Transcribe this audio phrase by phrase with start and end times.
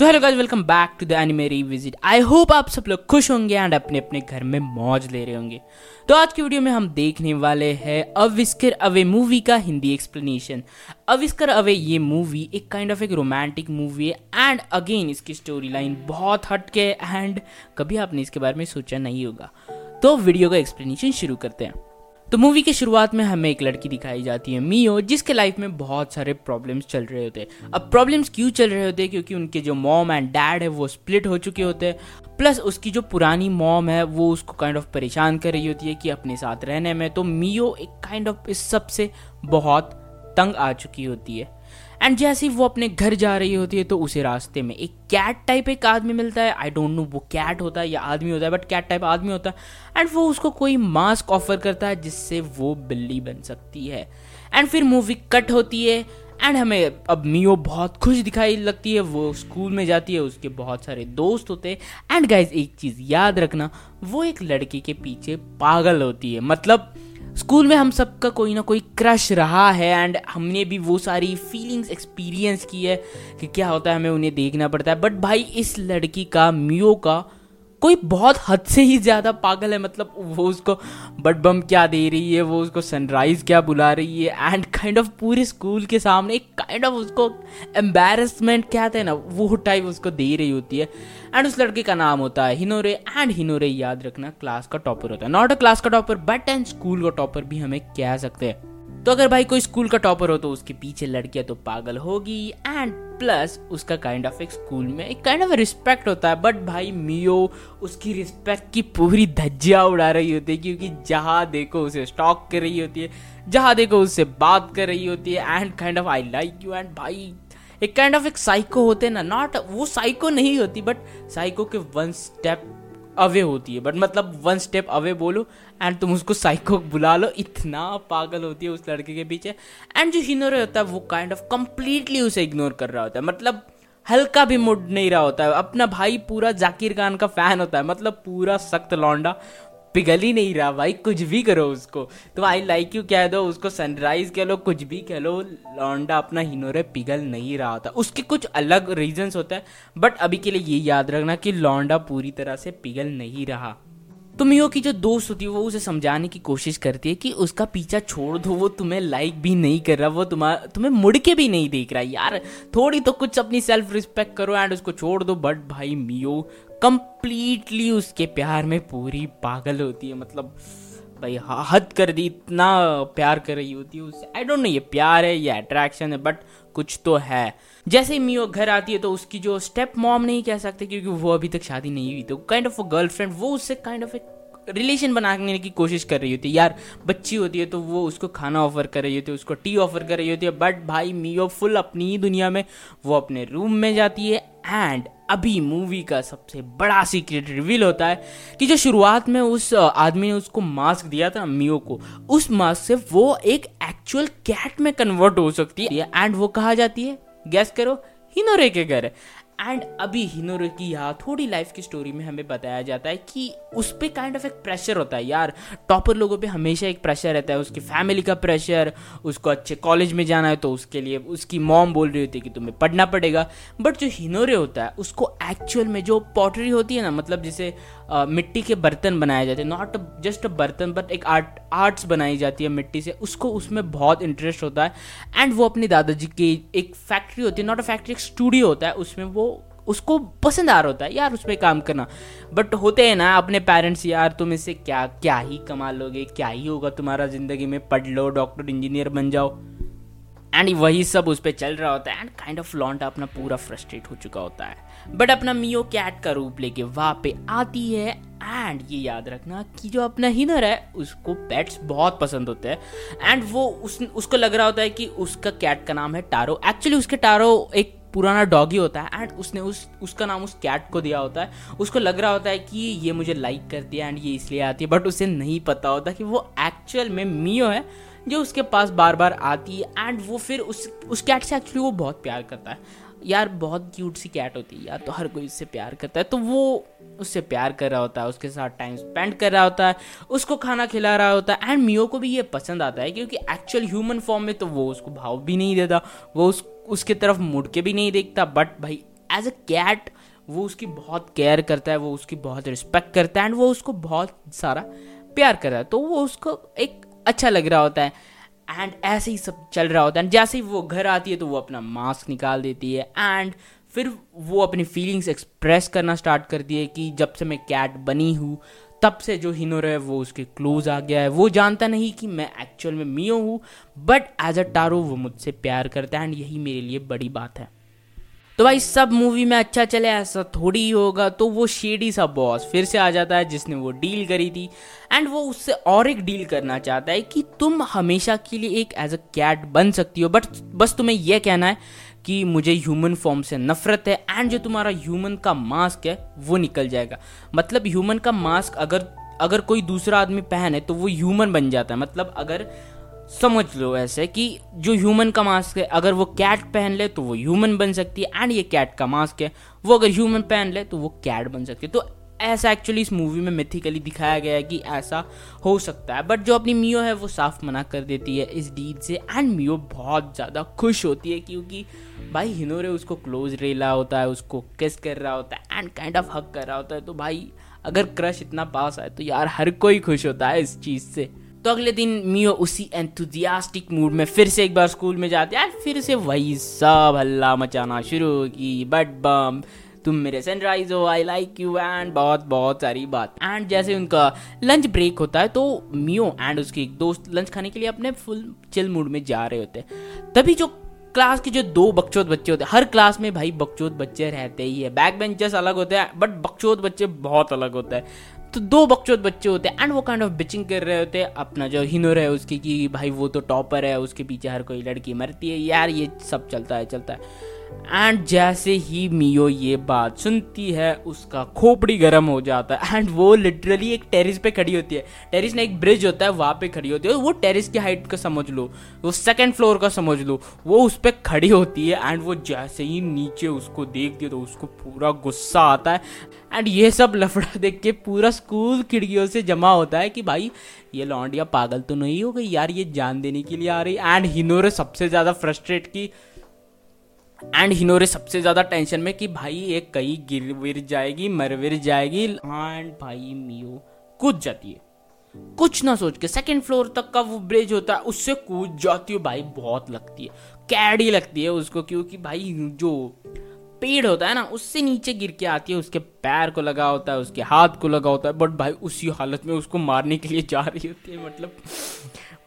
[0.00, 3.30] तो hello guys welcome back to the anime revisit I hope आप सब लोग खुश
[3.30, 5.60] होंगे एंड अपने अपने घर में मौज ले रहे होंगे।
[6.08, 10.62] तो आज की वीडियो में हम देखने वाले हैं अविस्कर अवे मूवी का Hindi explanation
[11.08, 15.68] A Whisker Away ये मूवी एक काइंड ऑफ़ एक रोमांटिक मूवी है एंड अगेन इसकी स्टोरी
[15.68, 17.40] लाइन बहुत हटके एंड
[17.78, 19.50] कभी आपने इसके बारे में सोचा नहीं होगा।
[20.02, 21.89] तो वीडियो का एक्सप्लेनेशन शुरू करते हैं।
[22.32, 25.76] तो मूवी के शुरुआत में हमें एक लड़की दिखाई जाती है मियो जिसके लाइफ में
[25.76, 29.10] बहुत सारे प्रॉब्लम्स चल रहे होते हैं। अब प्रॉब्लम्स क्यों चल रहे होते हैं?
[29.10, 31.96] क्योंकि उनके जो मॉम एंड डैड है, वो स्प्लिट हो चुके होते हैं।
[32.36, 35.94] प्लस उसकी जो पुरानी मॉम है, वो उसको काइंड ऑफ़ परेशान कर रही होती है
[35.94, 39.10] कि अपने साथ रहने में। तो मियो एक काइंड ऑफ़ इस सबसे
[39.44, 39.90] बहुत
[40.36, 41.59] तंग आ चुकी होती है।
[42.02, 44.90] एंड जैसे ही वो अपने घर जा रही होती है तो उसे रास्ते में एक
[45.10, 48.30] कैट टाइप एक आदमी मिलता है। आई डोंट नो वो कैट होता है या आदमी
[48.30, 49.56] होता है बट कैट टाइप आदमी होता है।
[49.96, 54.08] एंड वो उसको कोई मास्क ऑफ़र करता है, जिससे वो बिल्ली बन सकती है।
[54.54, 56.04] एंड फिर मूवी कट होती है
[56.42, 60.48] एंड हमें अब मियो बहुत खुश दिखाई लगती है। वो स्कूल में जाती है, उसके
[60.48, 63.70] बहुत सारे दोस्त होते हैं। एंड गाइज़ एक चीज़ याद रखना,
[64.04, 66.94] वो एक लड़के के पीछे पागल होती है। मतलब
[67.40, 71.34] स्कूल में हम सबका कोई ना कोई क्रश रहा है एंड हमने भी वो सारी
[71.36, 72.96] फीलिंग्स एक्सपीरियंस की है
[73.40, 76.94] कि क्या होता है, हमें उन्हें देखना पड़ता है। बट भाई, इस लड़की का, मियो
[76.94, 77.24] का
[77.82, 80.74] कोई बहुत हद से ही ज़्यादा पागल है मतलब वो उसको
[81.20, 84.98] बट बम क्या दे रही है, वो उसको सनराइज क्या बुला रही है एंड काइंड
[84.98, 87.30] ऑफ़ पूरे स्कूल के सामने एक काइंड ऑफ़ उसको
[87.76, 90.88] एम्बेरसमेंट कहते हैं ना, वो टाइप उसको दे रही होती है।
[91.34, 95.10] एंड उस लड़के का नाम होता है हिनोरे एंड हिनोरे याद रखना क्लास का टॉपर
[95.10, 98.16] होता है। नॉट अ क्लास का टॉपर बट एंड स्कूल का टॉपर भी हमें कह
[98.16, 98.69] सकते हैं।
[99.06, 102.48] तो अगर भाई कोई स्कूल का टॉपर हो तो उसके पीछे लड़कियाँ तो पागल होगी।
[102.66, 106.56] एंड प्लस उसका काइंड ऑफ़ एक स्कूल में एक काइंड ऑफ़ रिस्पेक्ट होता है। बट
[106.56, 112.04] भाई मियो, उसकी रिस्पेक्ट की पूरी धज्जियाँ उड़ा रही होती है क्योंकि जहाँ देखो उसे
[112.06, 113.10] स्टॉक कर रही होती है,
[113.48, 116.94] जहाँ देखो उससे बात कर रही होती है। And kind of I like you and
[116.94, 117.32] भाई।
[117.82, 120.96] एक काइंड ऑफ़ एक साइको होते ना। नॉट वो साइको नहीं होती बट
[121.34, 122.62] साइको के वन स्टेप
[123.20, 125.46] अवे होती है। बट मतलब वन स्टेप अवे बोलो
[125.82, 129.54] एंड तुम उसको साइको बुला लो। इतना पागल होती है उस लड़के के पीछे।
[129.96, 133.24] एंड जो हिनोरे होता है, वो काइंड ऑफ़ कंप्लीटली उसे इग्नोर कर रहा होता है।
[133.24, 133.62] मतलब
[134.10, 137.78] हल्का भी मूड नहीं रहा होता है। अपना भाई पूरा जाकिर खान का फ़ैन होता
[137.78, 139.34] है। मतलब पूरा सख्त लौंडा।
[139.94, 143.42] पिघल ही नहीं रहा भाई, कुछ भी करो उसको। तो आई लाइक यू कह दो,
[143.44, 145.40] उसको सनराइज कह लो, कुछ भी कह लो,
[145.76, 149.64] लौंडा अपना हिनोरे पिघल नहीं रहा था। उसके कुछ अलग रीजंस होते हैं
[149.98, 153.76] बट अभी के लिए ये याद रखना कि लौंडा पूरी तरह से पिघल नहीं रहा।
[154.40, 157.32] तो मियो की जो दोस्त होती है, वो उसे समझाने की कोशिश करती है कि
[157.44, 161.16] उसका पीछा छोड़ दो, वो तुम्हें लाइक भी नहीं कर रहा, वो तुम्हारा तुम्हें मुड़
[161.18, 162.40] के भी नहीं देख रहा। यार,
[162.76, 166.40] थोड़ी तो कुछ अपनी सेल्फ रिस्पेक्ट करो एंड उसको छोड़ दो बट भाई मियो
[166.82, 170.56] कंप्लीटली उसके प्यार में पूरी पागल होती है मतलब
[171.20, 171.38] भाई
[171.70, 172.68] हद कर दी, इतना
[173.16, 176.18] प्यार कर रही होती है उससे। आई डोंट नो ये प्यार है, या अट्रैक्शन है
[176.18, 176.36] बट
[176.76, 177.54] कुछ तो है।
[177.86, 181.08] जैसे ही मियो घर आती है तो उसकी जो स्टेप मॉम नहीं कह सकते, क्योंकि
[181.08, 184.16] वो अभी तक शादी नहीं हुई तो काइंड ऑफ़ अ गर्लफ्रेंड वो उससे काइंड ऑफ़
[184.16, 184.36] एक
[184.68, 186.74] रिलेशन बनाने की कोशिश कर रही होती है। यार,
[187.06, 190.04] बच्ची होती है तो वो उसको खाना ऑफ़र कर रही होती है, उसको टी ऑफ़र
[190.04, 192.64] कर रही होती है बट भाई मियो फुल अपनी ही दुनिया में,
[193.04, 198.06] वो अपने रूम में जाती है। एंड अभी मूवी का सबसे बड़ा सीक्रेट रिवील होता
[198.06, 198.22] है
[198.58, 202.00] कि जो शुरुआत में उस आदमी ने उसको मास्क दिया था मियो को,
[202.30, 206.74] उस मास्क से वो एक एक्चुअल कैट में कन्वर्ट हो सकती है। एंड वो कहा
[206.74, 207.18] जाती है?
[207.48, 208.02] गैस करो
[208.36, 209.10] हिनोरे के घर
[209.60, 213.52] एंड अभी हिनोर की यहाँ थोड़ी लाइफ की स्टोरी में हमें बताया जाता है कि
[213.76, 215.52] उस पर काइंड ऑफ़ एक प्रेशर होता है। यार
[215.88, 218.92] टॉपर लोगों पे हमेशा एक प्रेशर रहता है। उसकी फैमिली का प्रेशर
[219.24, 222.42] उसको अच्छे कॉलेज में जाना है तो उसके लिए उसकी मॉम बोल रही होती है
[222.42, 223.48] कि तुम्हें पढ़ना पड़ेगा।
[223.80, 227.74] बट जो हिनोरे होता है, उसको एक्चुअल में जो पॉटरी होती है ना मतलब जैसे
[228.12, 232.36] मिट्टी के बर्तन बनाए जाते हैं। नॉट जस्ट अ बर्तन बट एक आर्ट आर्ट्स बनाई
[232.36, 234.92] जाती है मिट्टी से, उसको उसमें बहुत इंटरेस्ट होता है।
[235.36, 238.86] एंड वो अपने दादाजी की एक फैक्ट्री होती है नॉट अ फैक्ट्री एक स्टूडियो होता
[238.86, 242.06] है, उसमें वो, उसको पसंद आ रहा होता है, यार उस पर काम करना।
[242.54, 246.48] बट होते हैं ना अपने पेरेंट्स यार तुम इससे क्या क्या ही कमा लोगे, क्या
[246.48, 249.58] ही होगा तुम्हारा ज़िंदगी में, पढ़ लो डॉक्टर इंजीनियर बन जाओ।
[250.54, 253.56] एंड वही सब उस पर चल रहा होता है एंड काइंड ऑफ़ लॉन्ट अपना पूरा
[253.58, 254.76] फ्रस्ट्रेट हो चुका होता है।
[255.14, 258.10] बट अपना मियो कैट का रूप लेके वहाँ पे आती है
[258.42, 262.78] एंड ये याद रखना कि जो अपना हिनर है, उसको पेट्स बहुत पसंद होते हैं।
[263.22, 266.60] एंड वो उस, उसको लग रहा होता है कि उसका कैट का नाम है टारो
[266.66, 270.88] एक्चुअली उसके टारो एक पुराना डॉगी होता है एंड उसने उस, उसका नाम उस कैट
[270.92, 274.08] को दिया होता है। उसको लग रहा होता है कि ये मुझे लाइक करती है
[274.08, 277.68] एंड ये इसलिए आती है बट उसे नहीं पता होता कि वो एक्चुअल में मियो
[277.68, 277.84] है,
[278.28, 281.80] जो उसके पास बार बार आती है एंड वो फिर उस उस कैट से एक्चुअली
[281.80, 285.28] वो बहुत प्यार करता है। यार बहुत क्यूट सी कैट होती है यार तो हर
[285.28, 286.86] कोई उससे प्यार करता है। तो वो
[287.20, 289.96] उससे प्यार कर रहा होता है, उसके साथ टाइम स्पेंड कर रहा होता है,
[290.30, 293.36] उसको खाना खिला रहा होता है। एंड मियो को भी ये पसंद आता है, क्योंकि
[293.50, 296.00] एक्चुअल ह्यूमन फॉर्म में तो वो उसको भाव भी नहीं देता,
[296.36, 299.02] वो उस, उसके तरफ़ मुड़ के भी नहीं देखता। बट भाई
[299.32, 300.10] एज अ कैट
[300.48, 303.92] वो उसकी बहुत केयर करता है, वो उसकी बहुत रिस्पेक्ट करता है एंड वो उसको
[303.92, 304.84] बहुत सारा
[305.34, 308.12] प्यार कर रहा है। तो वो उसको एक अच्छा लग रहा होता है।
[308.70, 311.46] एंड ऐसे ही सब चल रहा होता है जैसे ही वो घर आती है तो
[311.46, 313.52] वो अपना मास्क निकाल देती है एंड
[313.94, 318.32] फिर वो अपनी फीलिंग्स एक्सप्रेस करना स्टार्ट करती है कि जब से मैं कैट बनी
[318.34, 318.58] हूँ,
[319.02, 322.26] तब से जो हिनोर है वो उसके क्लोज आ गया है। वो जानता नहीं कि
[322.26, 323.60] मैं एक्चुअल में मियो हूँ
[323.96, 327.58] बट एज अ टारो वो मुझसे प्यार करता है एंड यही मेरे लिए बड़ी बात
[327.58, 327.68] है।
[328.60, 332.26] तो भाई सब मूवी में अच्छा चले, ऐसा थोड़ी ही होगा। तो वो शेडी सा
[332.28, 334.68] बॉस फिर से आ जाता है, जिसने वो डील करी थी।
[335.12, 338.92] एंड वो उससे और एक डील करना चाहता है कि तुम हमेशा के लिए एक
[338.98, 341.76] एज अ कैट बन सकती हो। बट बस तुम्हें यह कहना है
[342.26, 346.56] कि मुझे ह्यूमन फॉर्म से नफरत है एंड जो तुम्हारा ह्यूमन का मास्क है, वो
[346.56, 347.18] निकल जाएगा।
[347.54, 349.06] मतलब ह्यूमन का मास्क अगर
[349.40, 352.66] अगर कोई दूसरा आदमी पहने तो वो ह्यूमन बन जाता है। मतलब अगर
[353.30, 357.22] समझ लो ऐसे कि जो ह्यूमन का मास्क है, अगर वो कैट पहन ले तो
[357.22, 359.52] वो ह्यूमन बन सकती है एंड ये कैट का मास्क है,
[359.84, 362.08] वो अगर ह्यूमन पहन ले तो वो कैट बन सकती है। तो
[362.40, 365.24] ऐसा एक्चुअली इस मूवी में मिथिकली दिखाया गया है कि ऐसा
[365.64, 368.70] हो सकता है। बट जो अपनी मियो है, वो साफ़ मना कर देती है इस
[368.72, 371.84] डीड से एंड मियो बहुत ज़्यादा खुश होती है क्योंकि,
[372.32, 376.16] भाई, हिनोरे उसको क्लोज रेला होता है, उसको किस कर रहा होता है एंड काइंड
[376.16, 377.46] ऑफ़ हक कर रहा होता है। तो भाई,
[377.84, 381.28] अगर क्रश इतना पास आए तो यार हर कोई खुश होता है इस चीज़ से।
[381.64, 385.56] तो अगले दिन मियो उसी एंथुजियास्टिक मूड में फिर से एक बार स्कूल में जाते
[385.56, 389.62] हैं। फिर से वही सब हल्ला मचाना शुरू की। बट बम
[390.04, 394.32] तुम मेरे सनराइज हो आई लाइक यू एंड बहुत बहुत सारी बात। एंड जैसे उनका
[394.64, 398.10] लंच ब्रेक होता है तो मियो एंड उसके एक दोस्त लंच खाने के लिए अपने
[398.12, 400.66] फुल चिल मूड में जा रहे होते हैं। तभी जो
[401.14, 404.62] क्लास के जो दो बकचोद बच्चे होते हैं, हर क्लास में भाई बकचोद बच्चे रहते
[404.62, 408.60] ही है। बैक बेंचर्स अलग होते हैं बट बकचोद बच्चे बहुत अलग होते हैं। तो
[408.60, 411.68] दो बकचोद बच्चे होते हैं एंड वो काइंड ऑफ़ बिचिंग कर रहे होते हैं, अपना
[411.68, 415.14] जो हिनोर है उसकी कि भाई वो तो टॉपर है, उसके पीछे हर कोई लड़की
[415.14, 417.20] मरती है, यार ये सब चलता है चलता है।
[417.92, 423.08] एंड जैसे ही मियो ये बात सुनती है, उसका खोपड़ी गर्म हो जाता है। एंड
[423.10, 426.52] वो लिटरली एक टेरिस पे खड़ी होती है। टेरिस में एक ब्रिज होता है, वहाँ
[426.60, 428.70] पे खड़ी होती है। वो टेरिस की हाइट का समझ लो।
[429.04, 432.84] वो सेकंड फ्लोर का समझ लो। वो उस पर खड़ी होती है एंड वो जैसे
[432.84, 436.02] ही नीचे उसको देखती है तो उसको पूरा गुस्सा आता है।
[436.54, 440.50] एंड ये सब लफड़ा देख के पूरा स्कूल खिड़कियों से जमा होता है कि भाई,
[440.94, 443.94] ये लौंडिया पागल तो नहीं हो गई यार, ये जान देने के लिए आ रही
[443.96, 446.10] एंड हिनोरे सबसे ज़्यादा फ्रस्ट्रेट की
[447.44, 451.76] एंड हिनोरे सबसे ज़्यादा टेंशन में कि भाई ये कहीं गिर विर जाएगी, मर विर
[451.78, 453.82] जाएगी एंड भाई मियो,
[454.20, 454.88] कूद जाती है।
[455.58, 459.12] कुछ ना सोच के सेकंड फ्लोर तक का वो ब्रिज होता है, उससे कूद जाती
[459.12, 460.30] है भाई, बहुत लगती है।
[460.70, 462.92] कैडी लगती है उसको, क्योंकि भाई जो
[463.80, 467.12] पेड़ होता है ना, उससे नीचे गिर के आती है, उसके पैर को लगा होता
[467.12, 470.28] है, उसके हाथ को लगा होता है बट भाई उसी हालत में उसको मारने के
[470.28, 471.56] लिए जा रही होती है मतलब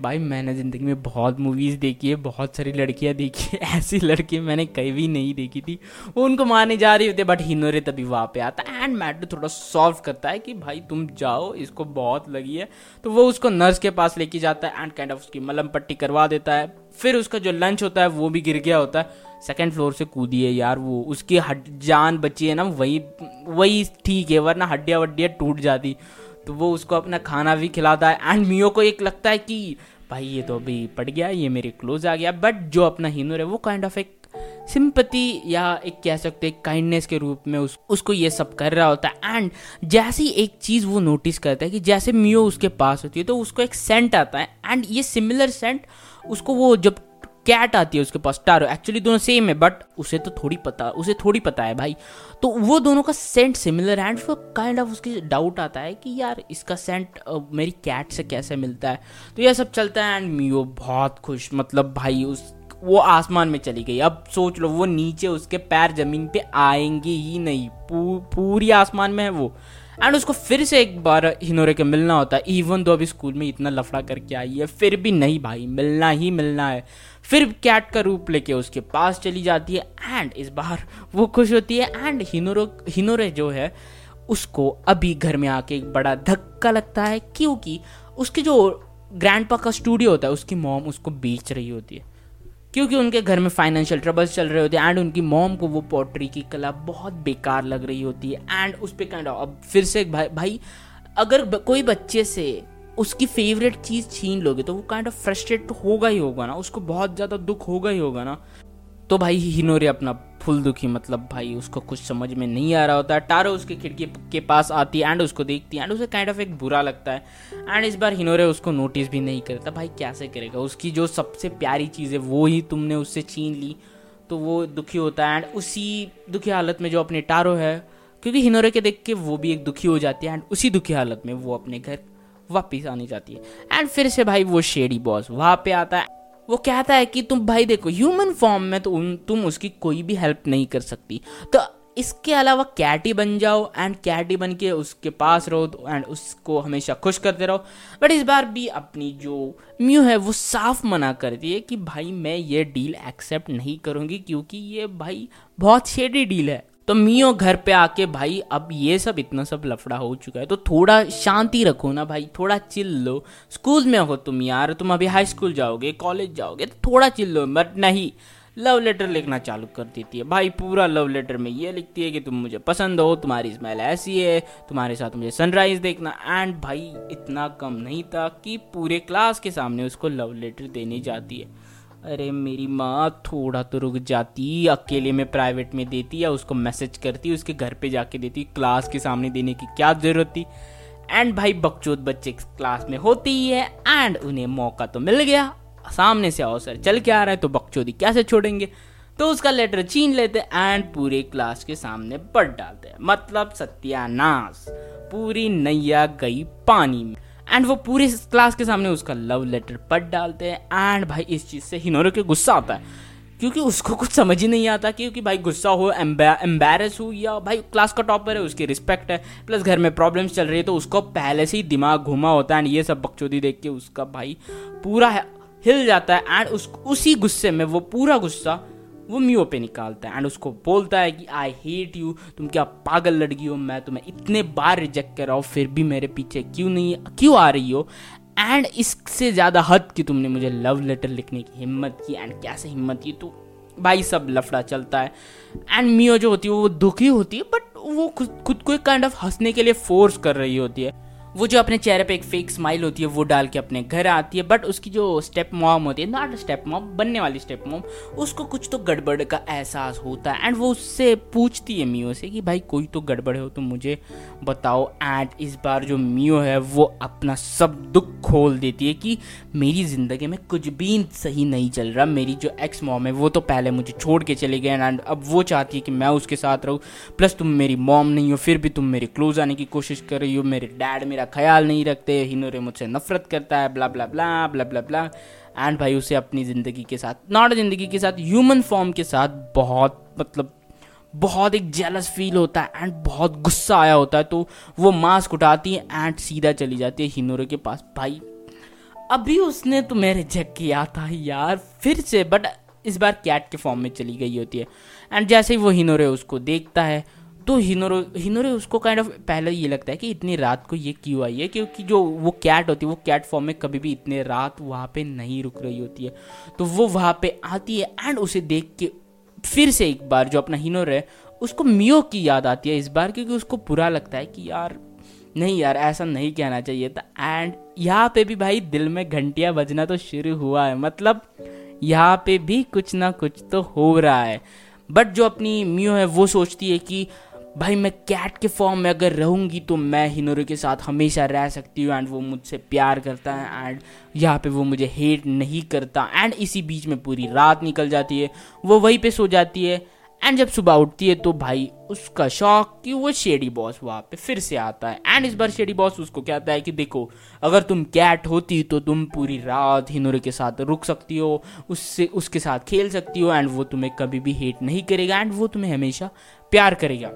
[0.02, 4.40] भाई, मैंने ज़िंदगी में बहुत मूवीज़ देखी है, बहुत सारी लड़कियाँ देखी है। ऐसी लड़की
[4.40, 5.80] मैंने कहीं भी नहीं देखी थी।
[6.18, 8.98] वो उनको मारने जा रही होती है बट हिनोरे तभी वहाँ पे आता है। एंड
[8.98, 12.70] मैटर थोड़ा सॉल्व करता है कि, भाई, तुम जाओ, इसको बहुत लगी है।
[13.04, 15.96] तो वो उसको नर्स के पास लेके जाता है एंड काइंड ऑफ़ उसकी मलम पट्टी
[15.96, 19.32] करवा देता है। फिर उसका जो लंच होता है, वो भी गिर गया होता है।
[19.48, 23.02] सेकेंड फ्लोर से कूदी है यार वो। उसकी हड जान बची है ना, वही
[23.48, 25.96] वही ठीक है, वरना हड्डियाँ वड्डियाँ टूट जाती।
[26.48, 29.76] तो वो उसको अपना खाना भी खिलाता है। एंड मियो को एक लगता है कि
[30.12, 33.40] भाई ये तो अभी पड़ गया ये मेरे क्लोज आ गया। बट जो अपना हिनूर
[33.40, 34.18] है वो काइंड ऑफ़ एक
[34.70, 38.74] सिंपति या एक कह सकते हैं काइंडनेस के रूप में उस, उसको ये सब कर
[38.74, 39.52] रहा होता है। एंड
[39.84, 43.38] जैसी एक चीज़ वो नोटिस करता है कि जैसे मियो उसके पास होती है तो
[43.38, 45.82] उसको एक सेंट आता है। एंड ये सिमिलर सेंट
[46.24, 46.96] उसको वो जब
[47.46, 50.90] कैट आती है उसके पास टारो एक्चुअली दोनों सेम है बट उसे तो थोड़ी पता
[50.90, 51.96] उसे थोड़ी पता है भाई।
[52.42, 55.94] तो वो दोनों का सेंट सिमिलर है एंड फिर काइंड ऑफ़ उसकी डाउट आता है
[55.94, 57.20] कि यार इसका सेंट
[57.52, 59.02] मेरी कैट से कैसे मिलता है?
[59.36, 63.60] तो यह सब चलता है एंड मियो बहुत खुश। मतलब भाई उस वो आसमान में
[63.60, 68.20] चली गई। अब सोच लो वो नीचे उसके पैर ज़मीन पे आएँगे ही नहीं। पू,
[68.36, 69.56] पूरी आसमान में है वो।
[69.94, 73.34] एंड उसको फिर से एक बार हिनोरे के मिलना होता है इवन दो अभी स्कूल
[73.34, 76.84] में इतना लफड़ा करके आई है, फिर भी नहीं भाई, मिलना ही मिलना है।
[77.24, 80.84] फिर कैट का रूप लेके उसके पास चली जाती है एंड इस बार
[81.16, 83.74] वो खुश होती है एंड हिनोरो, हिनोरे जो है,
[84.30, 87.80] उसको अभी घर में आके एक बड़ा धक्का लगता है, क्योंकि
[88.18, 88.56] उसके जो
[89.14, 92.13] ग्रैंड का स्टूडियो होता है, उसकी मॉम उसको बेच रही होती है।
[92.74, 95.82] क्योंकि उनके घर में फाइनेंशियल ट्रबल्स चल रहे होते हैं एंड उनकी मॉम को वो
[95.82, 99.84] पोट्री की कला बहुत बेकार लग रही होती है एंड उस पर काइंड अब फिर
[99.84, 100.60] से भाई भाई,
[101.18, 102.64] अगर कोई बच्चे से
[102.98, 106.82] उसकी फेवरेट चीज़ छीन लोगे तो वो काइंड ऑफ़ फ्रस्ट्रेट होगा ही होगा ना, उसको
[106.82, 108.38] बहुत ज़्यादा दुख होगा ही होगा ना।
[109.10, 110.12] तो भाई, हिनोरे अपना
[110.46, 113.76] फुल दुखी मतलब भाई उसको कुछ समझ में नहीं आ रहा होता। है टारो उसके
[113.76, 116.82] खिड़की के पास आती है एंड उसको देखती है एंड उसे काइंड ऑफ़ एक बुरा
[116.82, 117.26] लगता है।
[117.70, 120.60] एंड इस बार हिनोरे उसको नोटिस भी नहीं करता, भाई कैसे करेगा?
[120.60, 123.76] उसकी जो सबसे प्यारी चीज़ है, वो ही तुमने उससे छीन ली
[124.30, 127.78] तो वो दुखी होता है। एंड उसी दुखी हालत में जो अपने टारो है,
[128.24, 130.94] क्योंकि हिनोरे के देख के वो भी एक दुखी हो जाती है एंड उसी दुखी
[130.94, 132.00] हालत में वो अपने घर
[132.50, 133.42] वापिस आने जाती है।
[133.74, 137.22] एंड फिर से भाई वो शेडी बॉस वहाँ पे आता है। वो कहता है कि
[137.22, 141.22] तुम भाई देखो ह्यूमन फॉर्म में तो तुम उसकी कोई भी हेल्प नहीं कर सकती।
[141.54, 141.60] तो
[141.98, 146.94] इसके अलावा कैटी बन जाओ एंड कैटी बन के उसके पास रहो एंड उसको हमेशा
[146.94, 147.58] खुश करते रहो।
[148.02, 152.12] बट इस बार भी अपनी जो म्यू है, वो साफ़ मना करती है कि भाई
[152.12, 155.28] मैं ये डील एक्सेप्ट नहीं करूँगी क्योंकि ये भाई
[155.60, 159.62] बहुत शेडी डील है। तो मियो घर पे आके भाई, अब ये सब इतना सब
[159.66, 164.00] लफड़ा हो चुका है तो थोड़ा शांति रखो ना भाई, थोड़ा चिल लो। स्कूल में
[164.00, 167.78] हो तुम यार, तुम अभी हाई स्कूल जाओगे कॉलेज जाओगे तो थोड़ा चिल लो बट
[167.78, 168.12] नहीं।
[168.58, 172.10] लव लेटर लिखना चालू कर देती है। भाई, पूरा लव लेटर में ये लिखती है
[172.12, 176.56] कि तुम मुझे पसंद हो, तुम्हारी स्मेल ऐसी है, तुम्हारे साथ मुझे सनराइज देखना। एंड
[176.62, 181.38] भाई, इतना कम नहीं था कि पूरे क्लास के सामने उसको लव लेटर देने जाती
[181.38, 181.48] है।
[182.04, 186.98] अरे मेरी माँ थोड़ा तो रुक जाती, अकेले में प्राइवेट में देती या उसको मैसेज
[186.98, 190.46] करती, उसके घर पे जाके देती क्लास के सामने देने की क्या ज़रूरत थी?
[191.12, 195.48] एंड भाई बकचोद बच्चे क्लास में होती ही है एंड उन्हें मौका तो मिल गया।
[195.92, 198.70] सामने से अवसर चल के आ रहा है तो बकचोदी कैसे छोड़ेंगे?
[199.20, 204.66] तो उसका लेटर छीन लेते एंड पूरे क्लास के सामने पढ़ डालते मतलब सत्यानाश,
[205.12, 207.16] पूरी नैया गई पानी में।
[207.52, 211.50] एंड वो पूरे क्लास के सामने उसका लव लेटर पढ़ डालते हैं। एंड भाई, इस
[211.50, 215.22] चीज़ से हिनोरो के गुस्सा आता है। क्योंकि उसको कुछ समझ ही नहीं आता क्योंकि
[215.22, 219.62] भाई गुस्सा हो एम्बेरस हो, या भाई क्लास का टॉपर है, उसकी रिस्पेक्ट है। प्लस
[219.62, 222.60] घर में प्रॉब्लम्स चल रही है तो उसको पहले से ही दिमाग घुमा होता है।
[222.60, 224.38] एंड ये सब बकचोदी देख के उसका भाई
[224.84, 225.10] पूरा
[225.66, 228.60] हिल जाता है। एंड उस, उसी गुस्से में वो पूरा गुस्सा
[229.10, 232.64] वो मियो पे निकालता है एंड उसको बोलता है कि आई हेट यू तुम क्या
[232.64, 236.44] पागल लड़की हो, मैं तुम्हें इतने बार रिजेक्ट कर रहा हूँ, फिर भी मेरे पीछे
[236.46, 237.88] क्यों नहीं, क्यों आ रही हो?
[238.40, 242.70] एंड इससे ज़्यादा हद कि तुमने मुझे लव लेटर लिखने की हिम्मत की एंड कैसे
[242.70, 243.12] हिम्मत की?
[243.12, 243.34] तो
[243.80, 245.12] भाई सब लफड़ा चलता है
[245.70, 248.82] एंड मियो जो होती है वो दुखी होती है बट वो खुद खुद को एक
[248.82, 251.03] काइंड ऑफ़ हंसने के लिए फोर्स कर रही होती है।
[251.36, 254.08] वो जो अपने चेहरे पे एक फेक स्माइल होती है, वो डाल के अपने घर
[254.08, 257.64] आती है बट उसकी जो स्टेप मॉम होती है नॉट स्टेप मॉम बनने वाली स्टेप
[257.68, 257.82] मॉम
[258.18, 262.30] उसको कुछ तो गड़बड़ का एहसास होता है एंड वो उससे पूछती है मियो से
[262.30, 263.98] कि, भाई, कोई तो गड़बड़ हो तो मुझे
[264.44, 269.18] बताओ। एंड इस बार जो मियो है, वो अपना सब दुख खोल देती है कि,
[269.56, 273.30] मेरी ज़िंदगी में कुछ भी सही नहीं चल रहा। मेरी जो एक्स मॉम है, वो
[273.30, 276.36] तो पहले मुझे छोड़ के चले गए एंड अब वो चाहती है कि मैं उसके
[276.36, 276.80] साथ रहूँ।
[277.18, 280.22] प्लस तुम मेरी मॉम नहीं हो, फिर भी तुम मेरे क्लोज आने की कोशिश कर
[280.22, 284.06] रही हो, मेरे डैड मेरा ख्याल नहीं रखते हिनोरे मुझसे नफरत करता है blah blah
[284.06, 285.04] blah blah blah blah
[285.60, 289.30] and भाई उसे अपनी ज़िंदगी के साथ नॉट ज़िंदगी के साथ ह्यूमन फॉर्म के साथ
[289.56, 290.54] बहुत मतलब
[291.14, 294.48] बहुत एक जेलस फील होता है एंड बहुत गुस्सा आया होता है तो
[294.80, 298.20] वो मास्क उठाती है एंड सीधा चली जाती है हिनोरे के पास। भाई,
[299.12, 302.48] अभी उसने तो मेरे रिजेक्ट किया था यार, फिर से बट
[302.86, 304.66] इस बार कैट के फॉर्म में चली गई होती है।
[305.12, 307.04] एंड जैसे ही वो हिनोरे उसको देखता है
[307.48, 310.94] तो हिनोरो, हिनोरे उसको काइंड ऑफ़ पहले ये लगता है कि इतनी रात को ये
[310.94, 311.48] क्यों आई है?
[311.48, 314.92] क्योंकि जो वो कैट होती है, वो कैट फॉर्म में कभी भी इतने रात वहाँ
[314.96, 316.16] पे नहीं रुक रही होती है।
[316.60, 318.92] तो वो वहाँ पे आती है एंड उसे देख के
[319.46, 321.08] फिर से एक बार जो अपना हिनोर है,
[321.42, 324.80] उसको मियो की याद आती है इस बार क्योंकि उसको बुरा लगता है कि यार,
[325.38, 329.54] नहीं यार, ऐसा नहीं कहना चाहिए था। एंड यहाँ पे भी भाई दिल में घंटियाँ
[329.54, 331.22] बजना तो शुरू हुआ है। मतलब
[331.84, 334.42] यहाँ पे भी कुछ ना कुछ तो हो रहा है।
[334.92, 337.08] बट जो अपनी मियो है, वो सोचती है कि
[337.58, 341.48] भाई मैं कैट के फॉर्म में अगर रहूँगी तो मैं हिनोरो के साथ हमेशा रह
[341.50, 343.80] सकती हूँ एंड वो मुझसे प्यार करता है एंड
[344.16, 348.20] यहाँ पे वो मुझे हेट नहीं करता एंड इसी बीच में पूरी रात निकल जाती
[348.20, 348.30] है।
[348.66, 349.86] वो वहीं पे सो जाती है
[350.22, 354.18] एंड जब सुबह उठती है तो भाई उसका शौक कि वो शेडी बॉस वहाँ पे
[354.18, 357.10] फिर से आता है एंड इस बार शेडी बॉस उसको कहता है कि देखो,
[357.44, 362.06] अगर तुम कैट होती तो तुम पूरी रात हिनोरे के साथ रुक सकती हो, उससे,
[362.06, 365.48] उसके साथ खेल सकती हो एंड वो तुम्हें कभी भी हेट नहीं करेगा एंड वो
[365.48, 366.10] तुम्हें हमेशा
[366.52, 367.12] प्यार करेगा।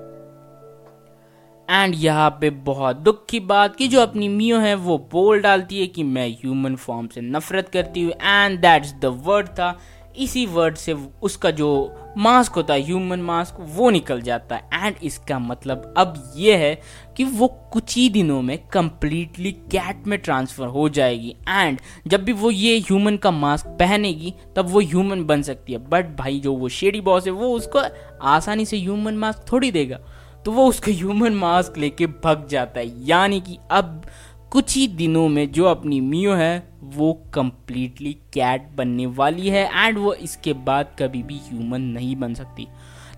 [1.69, 5.79] एंड यहाँ पे बहुत दुख की बात कि जो अपनी मियो है, वो बोल डालती
[5.79, 9.77] है कि मैं ह्यूमन फॉर्म से नफरत करती हूँ। एंड दैट्स द वर्ड था।
[10.17, 14.95] इसी वर्ड से उसका जो मास्क होता है ह्यूमन मास्क वो निकल जाता है। एंड
[15.03, 16.81] इसका मतलब अब ये है
[17.17, 22.31] कि वो कुछ ही दिनों में कंप्लीटली कैट में ट्रांसफ़र हो जाएगी। एंड जब भी
[22.31, 26.53] वो ये ह्यूमन का मास्क पहनेगी, तब वो ह्यूमन बन सकती है। बट भाई, जो
[26.53, 27.81] वो शेडी बॉस है, वो उसको
[28.21, 30.00] आसानी से ह्यूमन मास्क थोड़ी देगा।
[30.47, 34.01] तो वो उसका ह्यूमन मास्क लेके भग जाता है। यानी कि अब
[34.51, 39.97] कुछ ही दिनों में जो अपनी मियो है, वो कम्प्लीटली कैट बनने वाली है एंड
[39.97, 42.67] वो इसके बाद कभी भी ह्यूमन नहीं बन सकती।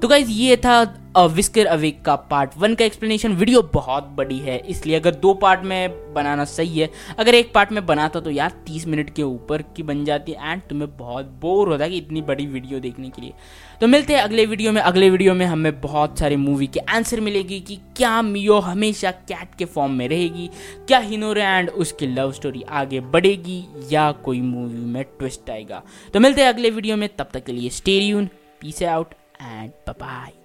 [0.02, 0.82] तो गाइज़ ये था
[1.28, 5.64] विस्कर अवेक का पार्ट वन का एक्सप्लेनेशन वीडियो बहुत बड़ी है, इसलिए अगर दो पार्ट
[5.64, 6.90] में बनाना सही है।
[7.20, 10.52] अगर एक पार्ट में बनाता तो यार तीस मिनट के ऊपर की बन जाती है
[10.52, 13.34] एंड तुम्हें बहुत बोर होता कि इतनी बड़ी वीडियो देखने के लिए।
[13.82, 17.20] तो मिलते हैं अगले वीडियो में। अगले वीडियो में हमें बहुत सारे मूवी के आंसर
[17.20, 20.50] मिलेगी कि क्या मियो हमेशा कैट के फॉर्म में रहेगी,
[20.88, 26.20] क्या हिनोरे एंड उसकी लव स्टोरी आगे बढ़ेगी या कोई मूवी में ट्विस्ट आएगा। तो
[26.20, 28.30] मिलते हैं अगले वीडियो में। तब तक के लिए स्टेरियन
[28.62, 30.39] peace out and bye bye.